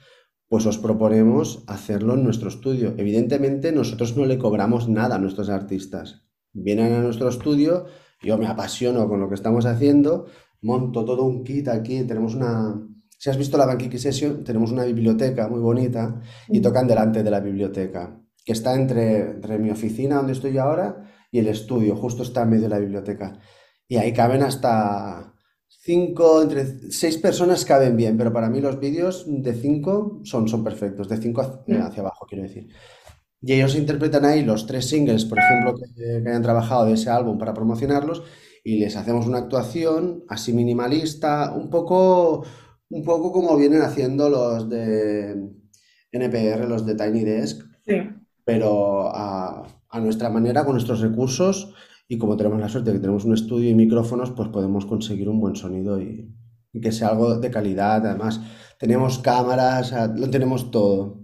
pues 0.48 0.66
os 0.66 0.78
proponemos 0.78 1.64
hacerlo 1.68 2.16
en 2.16 2.24
nuestro 2.24 2.50
estudio. 2.50 2.96
Evidentemente, 2.98 3.72
nosotros 3.72 4.18
no 4.18 4.26
le 4.26 4.40
cobramos 4.40 4.90
nada 4.90 5.16
a 5.16 5.20
nuestros 5.20 5.50
artistas. 5.50 6.26
Vienen 6.54 6.94
a 6.94 7.02
nuestro 7.02 7.30
estudio, 7.30 7.86
yo 8.22 8.38
me 8.38 8.48
apasiono 8.48 9.08
con 9.08 9.20
lo 9.20 9.30
que 9.30 9.36
estamos 9.36 9.66
haciendo, 9.66 10.28
monto 10.62 11.06
todo 11.06 11.24
un 11.24 11.44
kit 11.44 11.68
aquí, 11.70 12.04
tenemos 12.04 12.36
una... 12.36 12.82
Si 13.18 13.30
has 13.30 13.38
visto 13.38 13.58
la 13.58 13.66
Bankiki 13.66 13.98
Session, 13.98 14.44
tenemos 14.46 14.72
una 14.72 14.86
biblioteca 14.86 15.48
muy 15.50 15.60
bonita 15.60 16.22
y 16.48 16.60
Mm. 16.60 16.62
tocan 16.62 16.88
delante 16.88 17.22
de 17.24 17.32
la 17.32 17.42
biblioteca, 17.42 18.18
que 18.46 18.54
está 18.54 18.76
entre, 18.76 19.32
entre 19.32 19.60
mi 19.60 19.70
oficina 19.72 20.16
donde 20.18 20.34
estoy 20.34 20.58
ahora 20.58 21.12
y 21.32 21.40
el 21.40 21.48
estudio, 21.48 21.96
justo 21.96 22.24
está 22.24 22.44
en 22.44 22.50
medio 22.52 22.64
de 22.64 22.70
la 22.70 22.80
biblioteca. 22.80 23.40
Y 23.88 23.98
ahí 23.98 24.14
caben 24.14 24.44
hasta 24.44 25.34
cinco, 25.68 26.42
entre 26.42 26.66
seis 26.92 27.18
personas 27.18 27.66
caben 27.66 27.98
bien, 27.98 28.18
pero 28.18 28.32
para 28.32 28.50
mí 28.50 28.62
los 28.62 28.80
vídeos 28.80 29.26
de 29.28 29.54
cinco 29.54 30.22
son, 30.24 30.48
son 30.48 30.64
perfectos, 30.64 31.10
de 31.10 31.18
cinco 31.18 31.42
hacia, 31.42 31.88
hacia 31.88 32.02
abajo, 32.02 32.26
quiero 32.28 32.44
decir. 32.44 32.70
Y 33.42 33.54
ellos 33.54 33.76
interpretan 33.76 34.26
ahí 34.26 34.44
los 34.44 34.66
tres 34.68 34.88
singles, 34.90 35.26
por 35.26 35.40
ejemplo, 35.40 35.74
que, 35.76 35.94
que 35.96 36.30
hayan 36.30 36.42
trabajado 36.44 36.86
de 36.86 36.94
ese 36.94 37.10
álbum 37.10 37.38
para 37.38 37.54
promocionarlos 37.54 38.24
y 38.64 38.80
les 38.80 38.96
hacemos 38.98 39.28
una 39.28 39.38
actuación 39.40 40.24
así 40.28 40.52
minimalista, 40.54 41.54
un 41.56 41.70
poco, 41.70 42.46
un 42.90 43.04
poco 43.04 43.32
como 43.32 43.56
vienen 43.58 43.82
haciendo 43.82 44.30
los 44.30 44.70
de 44.70 45.32
NPR, 46.12 46.68
los 46.68 46.86
de 46.86 46.96
Tiny 46.96 47.24
Desk, 47.24 47.64
Sí, 47.86 47.96
pero 48.46 49.10
a, 49.16 49.64
a 49.90 50.00
nuestra 50.00 50.30
manera, 50.30 50.64
con 50.66 50.74
nuestros 50.74 51.02
recursos 51.02 51.74
y 52.08 52.18
como 52.18 52.38
tenemos 52.38 52.60
la 52.60 52.70
suerte 52.70 52.90
de 52.92 52.96
que 52.98 53.02
tenemos 53.02 53.26
un 53.26 53.34
estudio 53.34 53.70
y 53.70 53.76
micrófonos, 53.76 54.32
pues 54.32 54.50
podemos 54.50 54.86
conseguir 54.86 55.30
un 55.30 55.40
buen 55.40 55.56
sonido 55.56 56.02
y, 56.02 56.34
y 56.74 56.82
que 56.82 56.92
sea 56.92 57.10
algo 57.10 57.38
de 57.38 57.52
calidad. 57.52 58.06
Además, 58.06 58.42
tenemos 58.80 59.20
cámaras, 59.20 59.94
lo 60.18 60.30
tenemos 60.30 60.72
todo. 60.72 61.20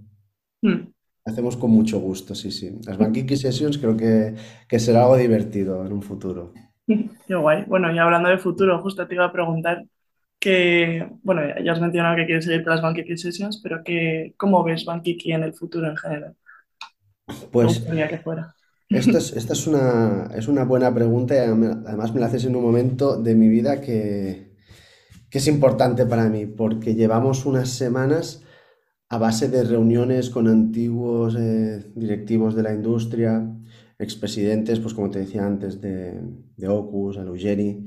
Hacemos 1.25 1.57
con 1.57 1.71
mucho 1.71 1.99
gusto, 1.99 2.35
sí, 2.35 2.51
sí. 2.51 2.79
Las 2.85 2.99
Bankiki 2.99 3.35
Sessions 3.35 3.79
creo 3.79 3.97
que, 3.97 4.35
que 4.67 4.79
será 4.79 5.01
algo 5.01 5.17
divertido 5.17 5.83
en 5.83 5.91
un 5.91 6.03
futuro. 6.03 6.53
Qué 6.85 7.35
guay. 7.35 7.63
Bueno, 7.67 7.91
y 7.91 7.97
hablando 7.97 8.29
de 8.29 8.37
futuro, 8.37 8.79
justo 8.83 9.07
te 9.07 9.15
iba 9.15 9.25
a 9.25 9.31
preguntar 9.31 9.83
que, 10.39 11.09
bueno, 11.23 11.41
ya 11.63 11.71
has 11.71 11.81
mencionado 11.81 12.15
que 12.15 12.27
quieres 12.27 12.45
seguir 12.45 12.63
con 12.63 12.73
las 12.73 12.83
Bankiki 12.83 13.17
Sessions, 13.17 13.59
pero 13.63 13.83
que, 13.83 14.35
¿cómo 14.37 14.63
ves 14.63 14.85
Bankiki 14.85 15.31
en 15.31 15.41
el 15.41 15.53
futuro 15.55 15.89
en 15.89 15.97
general? 15.97 16.35
Pues 17.51 17.79
que 17.79 18.19
fuera. 18.19 18.53
esto 18.89 19.17
es, 19.17 19.35
esta 19.35 19.53
es 19.53 19.65
una, 19.65 20.29
es 20.35 20.47
una 20.47 20.63
buena 20.63 20.93
pregunta 20.93 21.33
y 21.33 21.39
además 21.39 22.13
me 22.13 22.19
la 22.19 22.27
haces 22.27 22.45
en 22.45 22.55
un 22.55 22.61
momento 22.61 23.17
de 23.17 23.33
mi 23.33 23.49
vida 23.49 23.81
que, 23.81 24.51
que 25.31 25.39
es 25.39 25.47
importante 25.47 26.05
para 26.05 26.29
mí, 26.29 26.45
porque 26.45 26.93
llevamos 26.93 27.47
unas 27.47 27.69
semanas 27.69 28.44
a 29.09 29.17
base 29.17 29.49
de 29.49 29.63
reuniones 29.63 30.29
con 30.29 30.47
antiguos 30.47 31.35
eh, 31.37 31.91
directivos 31.95 32.55
de 32.55 32.63
la 32.63 32.73
industria, 32.73 33.47
expresidentes, 33.99 34.79
pues 34.79 34.93
como 34.93 35.09
te 35.09 35.19
decía 35.19 35.45
antes, 35.45 35.81
de, 35.81 36.21
de 36.57 36.67
Ocus, 36.67 37.17
Alugeri, 37.17 37.85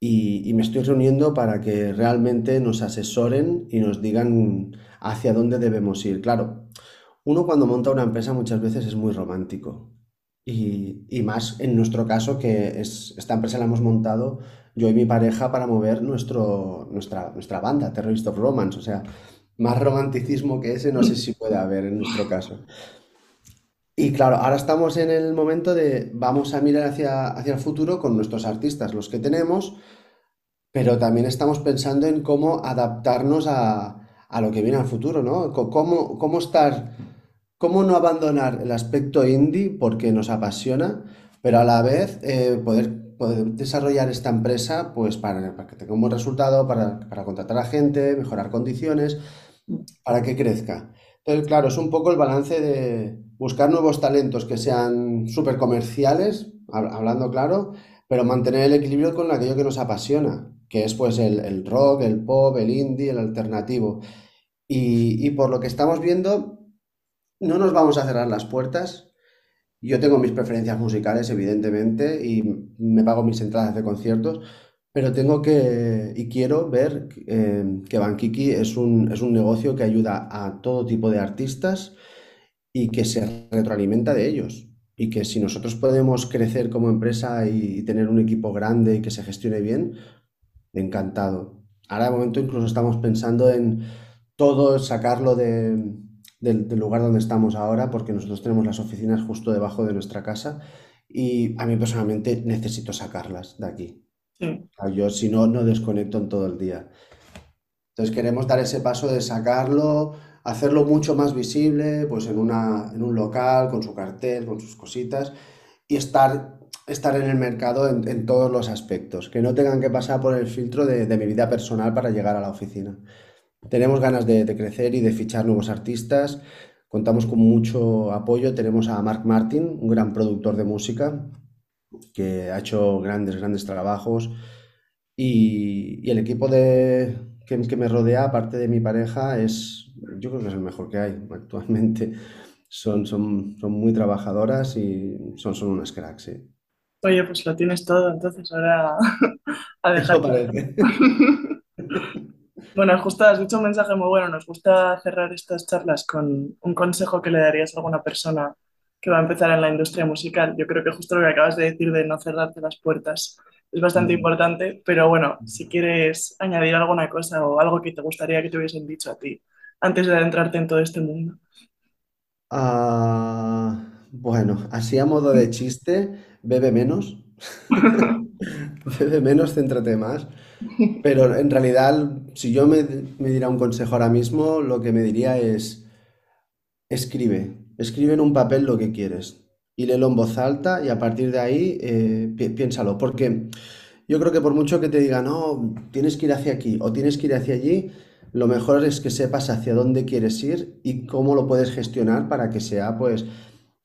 y, 0.00 0.48
y 0.48 0.54
me 0.54 0.62
estoy 0.62 0.82
reuniendo 0.82 1.34
para 1.34 1.60
que 1.60 1.92
realmente 1.92 2.60
nos 2.60 2.82
asesoren 2.82 3.66
y 3.70 3.80
nos 3.80 4.02
digan 4.02 4.76
hacia 5.00 5.32
dónde 5.32 5.58
debemos 5.58 6.04
ir. 6.04 6.20
Claro, 6.20 6.68
uno 7.24 7.44
cuando 7.44 7.66
monta 7.66 7.90
una 7.90 8.04
empresa 8.04 8.32
muchas 8.32 8.60
veces 8.60 8.86
es 8.86 8.94
muy 8.94 9.12
romántico. 9.12 9.90
Y, 10.48 11.22
más 11.24 11.58
en 11.58 11.74
nuestro 11.74 12.06
caso, 12.06 12.38
que 12.38 12.80
es, 12.80 13.14
esta 13.18 13.34
empresa 13.34 13.58
la 13.58 13.64
hemos 13.64 13.80
montado 13.80 14.38
yo 14.76 14.88
y 14.88 14.94
mi 14.94 15.04
pareja 15.04 15.50
para 15.50 15.66
mover 15.66 16.02
nuestro, 16.02 16.88
nuestra, 16.92 17.32
nuestra 17.32 17.58
banda, 17.60 17.92
Terrorist 17.92 18.28
of 18.28 18.38
Romance. 18.38 18.78
O 18.78 18.82
sea, 18.82 19.02
más 19.58 19.78
romanticismo 19.80 20.60
que 20.60 20.72
ese 20.74 20.92
no 20.92 21.02
sé 21.02 21.16
si 21.16 21.32
puede 21.32 21.56
haber 21.56 21.84
en 21.86 21.98
nuestro 21.98 22.26
caso. 22.28 22.58
Y 23.98 24.12
claro, 24.12 24.36
ahora 24.36 24.56
estamos 24.56 24.96
en 24.98 25.10
el 25.10 25.32
momento 25.32 25.74
de 25.74 26.10
vamos 26.14 26.52
a 26.52 26.60
mirar 26.60 26.84
hacia, 26.84 27.28
hacia 27.28 27.54
el 27.54 27.58
futuro 27.60 27.98
con 27.98 28.14
nuestros 28.14 28.44
artistas, 28.44 28.92
los 28.92 29.08
que 29.08 29.18
tenemos, 29.18 29.76
pero 30.72 30.98
también 30.98 31.26
estamos 31.26 31.60
pensando 31.60 32.06
en 32.06 32.22
cómo 32.22 32.62
adaptarnos 32.64 33.46
a, 33.46 34.00
a 34.28 34.40
lo 34.40 34.50
que 34.50 34.62
viene 34.62 34.76
al 34.78 34.86
futuro, 34.86 35.22
¿no? 35.22 35.52
Co- 35.52 35.70
Cómo, 35.70 36.18
cómo 36.18 36.38
estar, 36.38 36.96
cómo 37.58 37.82
no 37.84 37.96
abandonar 37.96 38.60
el 38.62 38.72
aspecto 38.72 39.26
indie 39.26 39.70
porque 39.70 40.12
nos 40.12 40.28
apasiona, 40.28 41.04
pero 41.42 41.58
a 41.60 41.64
la 41.64 41.80
vez 41.82 42.18
eh, 42.22 42.60
poder, 42.62 43.16
poder 43.16 43.46
desarrollar 43.52 44.10
esta 44.10 44.28
empresa 44.28 44.92
pues 44.94 45.16
para, 45.16 45.56
para 45.56 45.68
que 45.68 45.76
tenga 45.76 45.94
un 45.94 46.02
buen 46.02 46.12
resultado, 46.12 46.68
para, 46.68 47.00
para 47.08 47.24
contratar 47.24 47.56
a 47.58 47.64
gente, 47.64 48.14
mejorar 48.16 48.50
condiciones, 48.50 49.18
para 50.04 50.22
que 50.22 50.36
crezca. 50.36 50.92
Entonces, 51.24 51.46
claro, 51.48 51.68
es 51.68 51.76
un 51.78 51.90
poco 51.90 52.10
el 52.10 52.16
balance 52.18 52.60
de 52.60 53.18
buscar 53.38 53.70
nuevos 53.70 54.00
talentos 54.00 54.44
que 54.44 54.56
sean 54.56 55.28
súper 55.28 55.56
comerciales, 55.58 56.52
hab- 56.68 56.92
hablando 56.92 57.30
claro, 57.30 57.72
pero 58.08 58.24
mantener 58.24 58.62
el 58.64 58.74
equilibrio 58.74 59.14
con 59.14 59.30
aquello 59.32 59.56
que 59.56 59.64
nos 59.64 59.78
apasiona, 59.78 60.52
que 60.68 60.84
es 60.84 60.94
pues 60.94 61.18
el, 61.18 61.66
rock, 61.66 62.02
el 62.02 62.24
pop, 62.24 62.56
el 62.58 62.70
indie, 62.70 63.10
el 63.10 63.18
alternativo. 63.18 64.00
Y 64.68 65.30
por 65.30 65.50
lo 65.50 65.60
que 65.60 65.66
estamos 65.68 66.00
viendo, 66.00 66.58
no 67.40 67.58
nos 67.58 67.72
vamos 67.72 67.98
a 67.98 68.06
cerrar 68.06 68.28
las 68.28 68.44
puertas. 68.44 69.12
Yo 69.80 70.00
tengo 70.00 70.18
mis 70.18 70.32
preferencias 70.32 70.78
musicales, 70.78 71.30
evidentemente, 71.30 72.24
y 72.26 72.42
me 72.78 73.04
pago 73.04 73.22
mis 73.24 73.40
entradas 73.40 73.74
de 73.74 73.84
conciertos, 73.84 74.40
pero 74.96 75.12
tengo 75.12 75.42
que 75.42 76.14
y 76.16 76.26
quiero 76.30 76.70
ver 76.70 77.10
eh, 77.26 77.82
que 77.86 77.98
Bankiki 77.98 78.52
es 78.52 78.78
un, 78.78 79.12
es 79.12 79.20
un 79.20 79.34
negocio 79.34 79.76
que 79.76 79.82
ayuda 79.82 80.26
a 80.30 80.62
todo 80.62 80.86
tipo 80.86 81.10
de 81.10 81.18
artistas 81.18 81.96
y 82.72 82.88
que 82.88 83.04
se 83.04 83.46
retroalimenta 83.50 84.14
de 84.14 84.26
ellos. 84.26 84.70
Y 84.96 85.10
que 85.10 85.26
si 85.26 85.38
nosotros 85.38 85.74
podemos 85.74 86.24
crecer 86.24 86.70
como 86.70 86.88
empresa 86.88 87.46
y, 87.46 87.82
tener 87.82 88.08
un 88.08 88.20
equipo 88.20 88.54
grande 88.54 88.96
y 88.96 89.02
que 89.02 89.10
se 89.10 89.22
gestione 89.22 89.60
bien, 89.60 89.92
encantado. 90.72 91.62
Ahora 91.90 92.06
de 92.06 92.12
momento 92.12 92.40
incluso 92.40 92.66
estamos 92.66 92.96
pensando 92.96 93.50
en 93.50 93.82
todo 94.34 94.78
sacarlo 94.78 95.34
de, 95.34 95.92
del, 96.40 96.68
del 96.68 96.78
lugar 96.78 97.02
donde 97.02 97.18
estamos 97.18 97.54
ahora, 97.54 97.90
porque 97.90 98.14
nosotros 98.14 98.42
tenemos 98.42 98.64
las 98.64 98.80
oficinas 98.80 99.20
justo 99.20 99.52
debajo 99.52 99.84
de 99.84 99.92
nuestra 99.92 100.22
casa 100.22 100.60
y 101.06 101.54
a 101.60 101.66
mí 101.66 101.76
personalmente 101.76 102.42
necesito 102.46 102.94
sacarlas 102.94 103.58
de 103.58 103.66
aquí. 103.66 104.05
Yo 104.38 105.10
si 105.10 105.28
no, 105.28 105.46
no 105.46 105.64
desconecto 105.64 106.18
en 106.18 106.28
todo 106.28 106.46
el 106.46 106.58
día. 106.58 106.88
Entonces 107.90 108.14
queremos 108.14 108.46
dar 108.46 108.58
ese 108.58 108.80
paso 108.80 109.08
de 109.08 109.20
sacarlo, 109.20 110.14
hacerlo 110.44 110.84
mucho 110.84 111.14
más 111.14 111.34
visible, 111.34 112.06
pues 112.06 112.26
en 112.26 112.38
una, 112.38 112.92
en 112.94 113.02
un 113.02 113.14
local, 113.14 113.70
con 113.70 113.82
su 113.82 113.94
cartel, 113.94 114.44
con 114.44 114.60
sus 114.60 114.76
cositas, 114.76 115.32
y 115.88 115.96
estar, 115.96 116.58
estar 116.86 117.16
en 117.16 117.30
el 117.30 117.36
mercado 117.36 117.88
en, 117.88 118.26
todos 118.26 118.50
los 118.50 118.68
aspectos, 118.68 119.30
que 119.30 119.40
no 119.40 119.54
tengan 119.54 119.80
que 119.80 119.88
pasar 119.88 120.20
por 120.20 120.36
el 120.36 120.46
filtro 120.46 120.84
de, 120.84 121.16
mi 121.16 121.26
vida 121.26 121.48
personal 121.48 121.94
para 121.94 122.10
llegar 122.10 122.36
a 122.36 122.40
la 122.40 122.50
oficina. 122.50 122.98
Tenemos 123.70 124.00
ganas 124.00 124.26
de 124.26 124.56
crecer 124.56 124.94
y 124.94 125.00
de 125.00 125.12
fichar 125.12 125.46
nuevos 125.46 125.70
artistas. 125.70 126.42
Contamos 126.88 127.26
con 127.26 127.38
mucho 127.38 128.12
apoyo. 128.12 128.54
Tenemos 128.54 128.88
a 128.88 129.02
Mark 129.02 129.24
Martin, 129.24 129.78
un 129.80 129.88
gran 129.88 130.12
productor 130.12 130.56
de 130.56 130.64
música, 130.64 131.28
que 132.14 132.50
ha 132.50 132.58
hecho 132.58 133.00
grandes, 133.00 133.36
grandes 133.36 133.64
trabajos. 133.66 134.30
Y, 135.16 136.00
y 136.06 136.10
el 136.10 136.18
equipo 136.18 136.48
de, 136.48 137.18
que, 137.46 137.60
que 137.62 137.76
me 137.76 137.88
rodea, 137.88 138.24
aparte 138.24 138.58
de 138.58 138.68
mi 138.68 138.80
pareja, 138.80 139.38
es, 139.40 139.92
yo 140.18 140.30
creo 140.30 140.42
que 140.42 140.48
es 140.48 140.54
el 140.54 140.60
mejor 140.60 140.90
que 140.90 140.98
hay 140.98 141.18
actualmente. 141.30 142.12
Son, 142.68 143.06
son, 143.06 143.56
son 143.60 143.72
muy 143.72 143.92
trabajadoras 143.92 144.76
y 144.76 145.16
son, 145.36 145.54
son 145.54 145.70
unas 145.70 145.92
cracks, 145.92 146.24
sí. 146.24 146.32
Oye, 147.02 147.22
pues 147.24 147.46
lo 147.46 147.54
tienes 147.54 147.84
todo, 147.84 148.10
entonces 148.12 148.50
ahora 148.52 148.96
a 149.82 149.92
dejar. 149.92 150.18
Bueno, 152.74 152.98
justo 153.02 153.24
has 153.24 153.38
dicho 153.38 153.56
un 153.58 153.64
mensaje 153.64 153.94
muy 153.94 154.08
bueno. 154.08 154.28
Nos 154.28 154.46
gusta 154.46 154.98
cerrar 155.00 155.32
estas 155.32 155.66
charlas 155.66 156.04
con 156.06 156.56
un 156.60 156.74
consejo 156.74 157.22
que 157.22 157.30
le 157.30 157.38
darías 157.40 157.74
a 157.74 157.78
alguna 157.78 158.02
persona 158.02 158.54
que 159.06 159.12
va 159.12 159.18
a 159.20 159.22
empezar 159.22 159.50
en 159.52 159.62
la 159.62 159.70
industria 159.70 160.06
musical. 160.06 160.56
Yo 160.58 160.66
creo 160.68 160.84
que 160.84 160.92
justo 160.92 161.16
lo 161.16 161.22
que 161.22 161.32
acabas 161.32 161.56
de 161.56 161.66
decir 161.72 161.92
de 161.92 162.06
no 162.06 162.18
cerrarte 162.20 162.60
las 162.62 162.78
puertas 162.80 163.38
es 163.72 163.82
bastante 163.82 164.12
Mm. 164.12 164.14
importante, 164.14 164.82
pero 164.86 165.08
bueno, 165.10 165.40
si 165.46 165.68
quieres 165.68 166.36
añadir 166.40 166.76
alguna 166.76 167.10
cosa 167.10 167.46
o 167.46 167.60
algo 167.60 167.82
que 167.82 167.92
te 167.92 168.02
gustaría 168.02 168.42
que 168.42 168.50
te 168.50 168.58
hubiesen 168.58 168.86
dicho 168.88 169.12
a 169.12 169.18
ti 169.18 169.42
antes 169.80 170.06
de 170.08 170.16
adentrarte 170.16 170.58
en 170.58 170.68
todo 170.68 170.80
este 170.80 171.00
mundo. 171.02 171.36
Ah, 172.50 173.84
bueno, 174.12 174.68
así 174.70 174.98
a 174.98 175.06
modo 175.06 175.32
de 175.32 175.50
chiste, 175.50 176.14
bebe 176.42 176.70
menos. 176.72 177.16
Bebe 178.98 179.20
menos, 179.20 179.54
céntrate 179.54 179.96
más. 179.96 180.26
Pero 181.02 181.36
en 181.36 181.50
realidad, 181.50 182.18
si 182.34 182.52
yo 182.52 182.66
me, 182.66 182.84
me 183.18 183.30
diera 183.30 183.48
un 183.48 183.58
consejo 183.58 183.94
ahora 183.94 184.08
mismo, 184.10 184.60
lo 184.62 184.80
que 184.80 184.92
me 184.92 185.02
diría 185.02 185.38
es, 185.38 185.86
escribe, 186.88 187.56
escribe 187.78 188.14
en 188.14 188.20
un 188.20 188.32
papel 188.32 188.64
lo 188.64 188.78
que 188.78 188.92
quieres 188.92 189.42
y 189.76 189.86
léelo 189.86 190.06
en 190.08 190.16
voz 190.16 190.38
alta 190.38 190.84
y 190.84 190.88
a 190.88 190.98
partir 190.98 191.30
de 191.32 191.38
ahí 191.40 191.78
eh, 191.80 192.32
pi- 192.36 192.50
piénsalo. 192.50 192.98
Porque 192.98 193.48
yo 194.08 194.18
creo 194.20 194.32
que 194.32 194.40
por 194.40 194.54
mucho 194.54 194.80
que 194.80 194.88
te 194.88 195.00
diga, 195.00 195.22
no, 195.22 195.74
tienes 195.92 196.16
que 196.16 196.26
ir 196.26 196.32
hacia 196.32 196.52
aquí 196.54 196.78
o 196.80 196.92
tienes 196.92 197.18
que 197.18 197.26
ir 197.26 197.34
hacia 197.34 197.54
allí, 197.54 197.90
lo 198.32 198.46
mejor 198.46 198.84
es 198.84 199.00
que 199.00 199.10
sepas 199.10 199.50
hacia 199.50 199.74
dónde 199.74 200.04
quieres 200.04 200.42
ir 200.44 200.80
y 200.82 201.06
cómo 201.06 201.34
lo 201.34 201.46
puedes 201.46 201.70
gestionar 201.70 202.28
para 202.28 202.50
que 202.50 202.60
sea, 202.60 202.98
pues, 202.98 203.24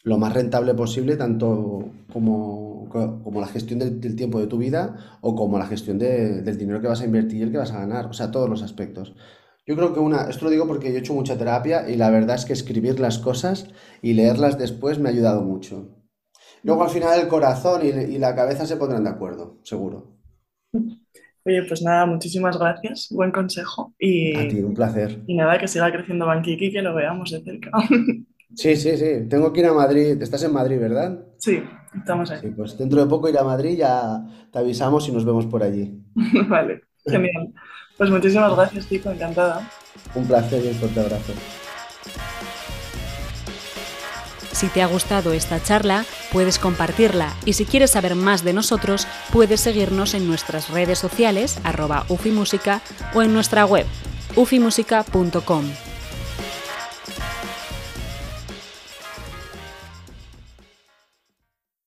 lo 0.03 0.17
más 0.17 0.33
rentable 0.33 0.73
posible, 0.73 1.15
tanto 1.15 1.91
como, 2.11 2.87
co- 2.89 3.21
como 3.23 3.39
la 3.41 3.47
gestión 3.47 3.79
del, 3.79 4.01
del 4.01 4.15
tiempo 4.15 4.39
de 4.39 4.47
tu 4.47 4.57
vida 4.57 5.17
o 5.21 5.35
como 5.35 5.57
la 5.59 5.67
gestión 5.67 5.97
de- 5.99 6.41
del 6.41 6.57
dinero 6.57 6.81
que 6.81 6.87
vas 6.87 7.01
a 7.01 7.05
invertir 7.05 7.39
y 7.39 7.43
el 7.43 7.51
que 7.51 7.57
vas 7.57 7.71
a 7.71 7.79
ganar, 7.79 8.07
o 8.07 8.13
sea, 8.13 8.31
todos 8.31 8.49
los 8.49 8.63
aspectos. 8.63 9.13
Yo 9.65 9.75
creo 9.75 9.93
que 9.93 9.99
una, 9.99 10.29
esto 10.29 10.45
lo 10.45 10.51
digo 10.51 10.67
porque 10.67 10.89
yo 10.91 10.95
he 10.97 10.99
hecho 10.99 11.13
mucha 11.13 11.37
terapia 11.37 11.89
y 11.89 11.95
la 11.95 12.09
verdad 12.11 12.35
es 12.35 12.45
que 12.45 12.53
escribir 12.53 12.99
las 12.99 13.17
cosas 13.19 13.67
y 14.01 14.13
leerlas 14.13 14.57
después 14.59 14.99
me 14.99 15.09
ha 15.09 15.11
ayudado 15.11 15.41
mucho. 15.41 15.89
Luego 16.63 16.83
al 16.83 16.89
final 16.91 17.19
el 17.19 17.27
corazón 17.27 17.81
y, 17.85 17.89
y 17.89 18.17
la 18.19 18.35
cabeza 18.35 18.65
se 18.67 18.77
pondrán 18.77 19.03
de 19.05 19.11
acuerdo, 19.11 19.59
seguro. 19.63 20.17
Oye, 21.43 21.63
pues 21.67 21.81
nada, 21.81 22.05
muchísimas 22.05 22.57
gracias, 22.57 23.07
buen 23.11 23.31
consejo 23.31 23.93
y, 23.99 24.33
A 24.39 24.47
ti, 24.47 24.61
un 24.61 24.73
placer. 24.73 25.19
y 25.25 25.35
nada, 25.35 25.57
que 25.57 25.67
siga 25.67 25.91
creciendo 25.91 26.25
Bankiki 26.27 26.67
y 26.67 26.71
que 26.71 26.81
lo 26.81 26.93
veamos 26.93 27.31
de 27.31 27.41
cerca. 27.43 27.71
Sí, 28.53 28.75
sí, 28.75 28.97
sí. 28.97 29.27
Tengo 29.29 29.51
que 29.53 29.61
ir 29.61 29.65
a 29.67 29.73
Madrid. 29.73 30.21
Estás 30.21 30.43
en 30.43 30.51
Madrid, 30.53 30.79
¿verdad? 30.79 31.25
Sí, 31.37 31.61
estamos 31.95 32.31
ahí. 32.31 32.39
Sí, 32.41 32.49
pues 32.55 32.77
dentro 32.77 32.99
de 33.01 33.07
poco 33.07 33.29
ir 33.29 33.37
a 33.37 33.43
Madrid, 33.43 33.77
ya 33.77 34.25
te 34.51 34.59
avisamos 34.59 35.07
y 35.07 35.11
nos 35.11 35.25
vemos 35.25 35.45
por 35.47 35.63
allí. 35.63 36.03
Vale, 36.49 36.81
genial. 37.05 37.53
Pues 38.01 38.09
muchísimas 38.09 38.55
gracias, 38.55 38.87
Tico, 38.87 39.11
encantada. 39.11 39.69
Un 40.15 40.25
placer 40.25 40.65
y 40.65 40.69
un 40.69 40.73
fuerte 40.73 41.01
abrazo. 41.01 41.33
Si 44.51 44.69
te 44.69 44.81
ha 44.81 44.87
gustado 44.87 45.33
esta 45.33 45.61
charla, 45.61 46.03
puedes 46.31 46.57
compartirla 46.57 47.31
y 47.45 47.53
si 47.53 47.65
quieres 47.65 47.91
saber 47.91 48.15
más 48.15 48.43
de 48.43 48.53
nosotros, 48.53 49.05
puedes 49.31 49.61
seguirnos 49.61 50.15
en 50.15 50.27
nuestras 50.27 50.69
redes 50.69 50.97
sociales 50.97 51.59
arroba 51.63 52.05
ufimúsica 52.09 52.81
o 53.13 53.21
en 53.21 53.35
nuestra 53.35 53.67
web 53.67 53.85
ufimusica.com. 54.35 55.65